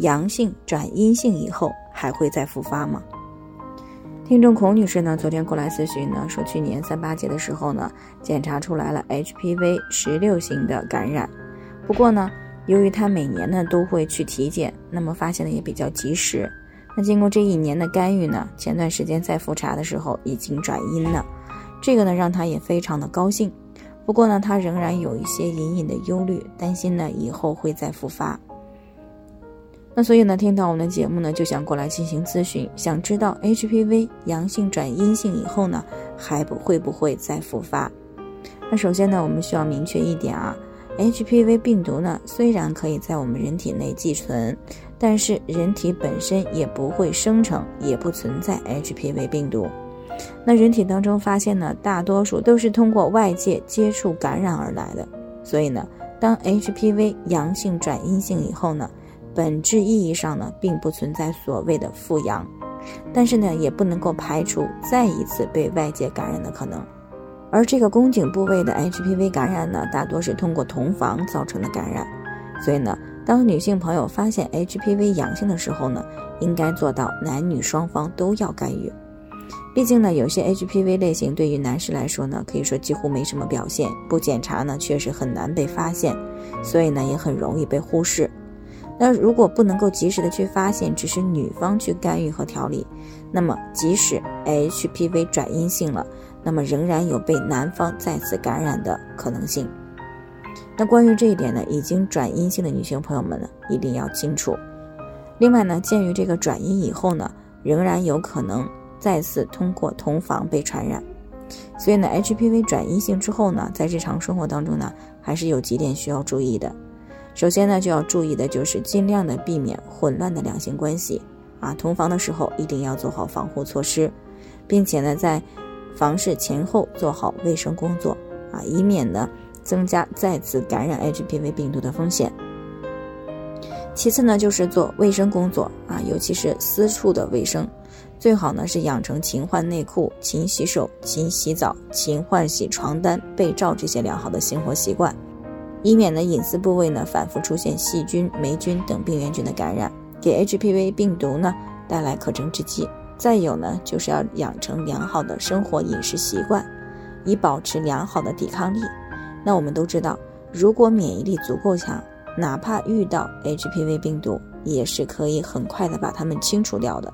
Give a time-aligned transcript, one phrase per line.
[0.00, 3.02] 阳性转阴性以后还会再复发吗？
[4.24, 7.90] 听众孔女士呢，昨天过来咨询呢，说去年三八节的时候呢，
[8.22, 11.28] 检查出来了 HPV 十六型的感染。
[11.86, 12.30] 不过呢，
[12.66, 16.50] 由于她每年呢都会去体检，那么发现的也比较及时。
[16.96, 21.24] 那经过这一年的干预呢，前段时间再复查的时候已经转阴了，
[21.82, 23.52] 这个呢让她也非常的高兴。
[24.06, 28.38] 不过呢，她仍然有一些隐隐的忧虑，担心呢以后会再复发。
[29.94, 35.84] 那所以呢，听到我们的节目呢，就想过来进行咨询，想知道 HPV 阳性转阴性以后呢，
[36.16, 37.90] 还不会不会再复发？
[38.70, 40.56] 那首先呢，我们需要明确一点啊
[40.96, 44.56] ，HPV 病毒呢，虽然可以在我们人体内寄存，
[44.96, 49.66] 但是人体本身也不会生成，也不存在 HPV 病毒。
[50.44, 55.06] 那人体当中发现呢，大多数都是通过外界接触感染而来的。
[55.42, 55.84] 所以呢，
[56.20, 58.88] 当 HPV 阳性转阴性以后呢，
[59.34, 62.46] 本质意义上呢，并不存在所谓的复阳，
[63.12, 66.84] 但是呢，也不能够排除再一次被外界感染的可能。
[67.52, 72.06] 而这个宫颈部位的 HPV 感染呢，大多是通过同房造成的感染。
[72.62, 76.04] 所以呢，当女性朋友发现 HPV 阳性的时候呢，
[76.40, 78.92] 应该做到男女双方都要干预。
[79.74, 86.16] 毕竟呢，有些 HPV 类型对于男士来说呢，可以说几乎没什么表现，不检查呢，确实很难被发现，
[86.62, 88.30] 所以呢，也很容易被忽视。
[89.02, 92.86] 那如果不能够及时的去发现，只是女方去干预和调理，
[93.32, 96.06] 那么即使 HPV 转阴性了，
[96.44, 99.66] 那么仍然有被男方再次感染的可能性。
[100.76, 104.54] 那关于这一点呢，已经转阴性的女性朋友们呢，一定要清楚。
[105.38, 107.30] 另外呢，鉴于这个转阴以后呢，
[107.62, 111.02] 仍然有可能再次通过同房被传染，
[111.78, 114.92] 所以呢，HPV 转阴性之后呢，在日常生活当中呢，
[115.22, 116.70] 还是有几点需要注意的。
[117.34, 121.22] 首先呢，就要注意的就是尽量的避免混乱的两性关系
[121.60, 124.10] 啊，同房的时候一定要做好防护措施，
[124.66, 125.42] 并且呢，在
[125.96, 128.16] 房事前后做好卫生工作
[128.52, 129.28] 啊，以免呢
[129.62, 132.32] 增加再次感染 HPV 病毒的风险。
[133.94, 137.68] 其次呢，就是做卫生工作啊，尤其是私处的卫生，
[138.18, 145.14] 最好呢是养成勤换内裤、勤洗手、勤洗澡、勤换洗床单、被罩这些良好的生活习惯。
[145.82, 151.54] 以免呢隐私部位呢反复出现细菌、霉菌等病原菌的感染，给 HPV 病毒呢
[151.88, 152.88] 带来可乘之机。
[153.16, 156.64] 再有呢，就是要养成良好的生活饮食习惯，
[157.26, 158.80] 以保持良好的抵抗力。
[159.44, 160.18] 那我们都知道，
[160.50, 162.02] 如果免疫力足够强，
[162.36, 167.12] 哪怕遇到 HPV 病毒，也是可以很快的把它们清除掉的。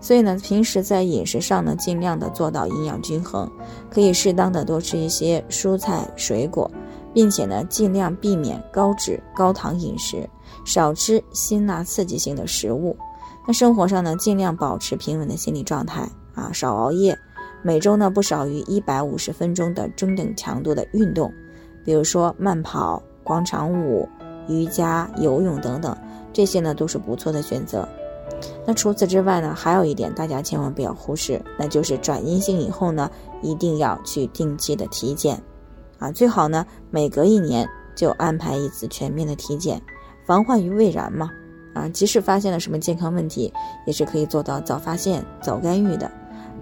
[0.00, 3.48] 所以呢，平时在饮食上呢，尽量的做到营养均衡，
[3.88, 6.68] 可以适当的多吃一些蔬菜水果。
[7.14, 10.28] 并且呢，尽量避免高脂高糖饮食，
[10.66, 12.94] 少吃辛辣刺激性的食物。
[13.46, 17.16] 那生活上呢，尽量保持平稳的心理状态啊，少熬夜。
[17.62, 21.32] 每周呢，不少于一百五十分钟的中等强度的运动，
[21.84, 24.06] 比如说慢跑、广场舞、
[24.48, 25.96] 瑜伽、游泳等等，
[26.32, 27.88] 这些呢都是不错的选择。
[28.66, 33.10] 那除此之外呢，还有一点大家千万不要忽视，那就是转阴性以后呢，
[33.40, 35.40] 一定要去定期的体检。
[35.98, 39.80] 啊，最好呢，每隔一年就安排一次全面的体检，
[40.26, 41.30] 防患于未然嘛。
[41.72, 43.52] 啊，即使发现了什么健康问题，
[43.84, 46.08] 也是可以做到早发现、早干预的，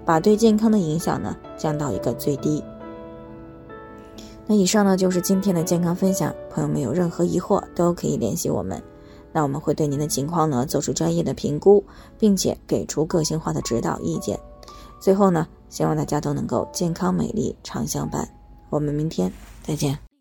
[0.03, 2.63] 把对健康的影响呢降到一个最低。
[4.47, 8.81] 那以上呢就是今天的健康分享，朋友们有任何疑惑都可以联系我们，
[9.31, 11.83] 那我们会对您的情况呢做出专业的评估，
[12.17, 14.39] 并且给出个性化的指导意见。
[14.99, 18.27] 最后呢，希望大家都能够健康美丽常相伴。
[18.73, 19.31] 我们明天
[19.61, 20.12] 再见。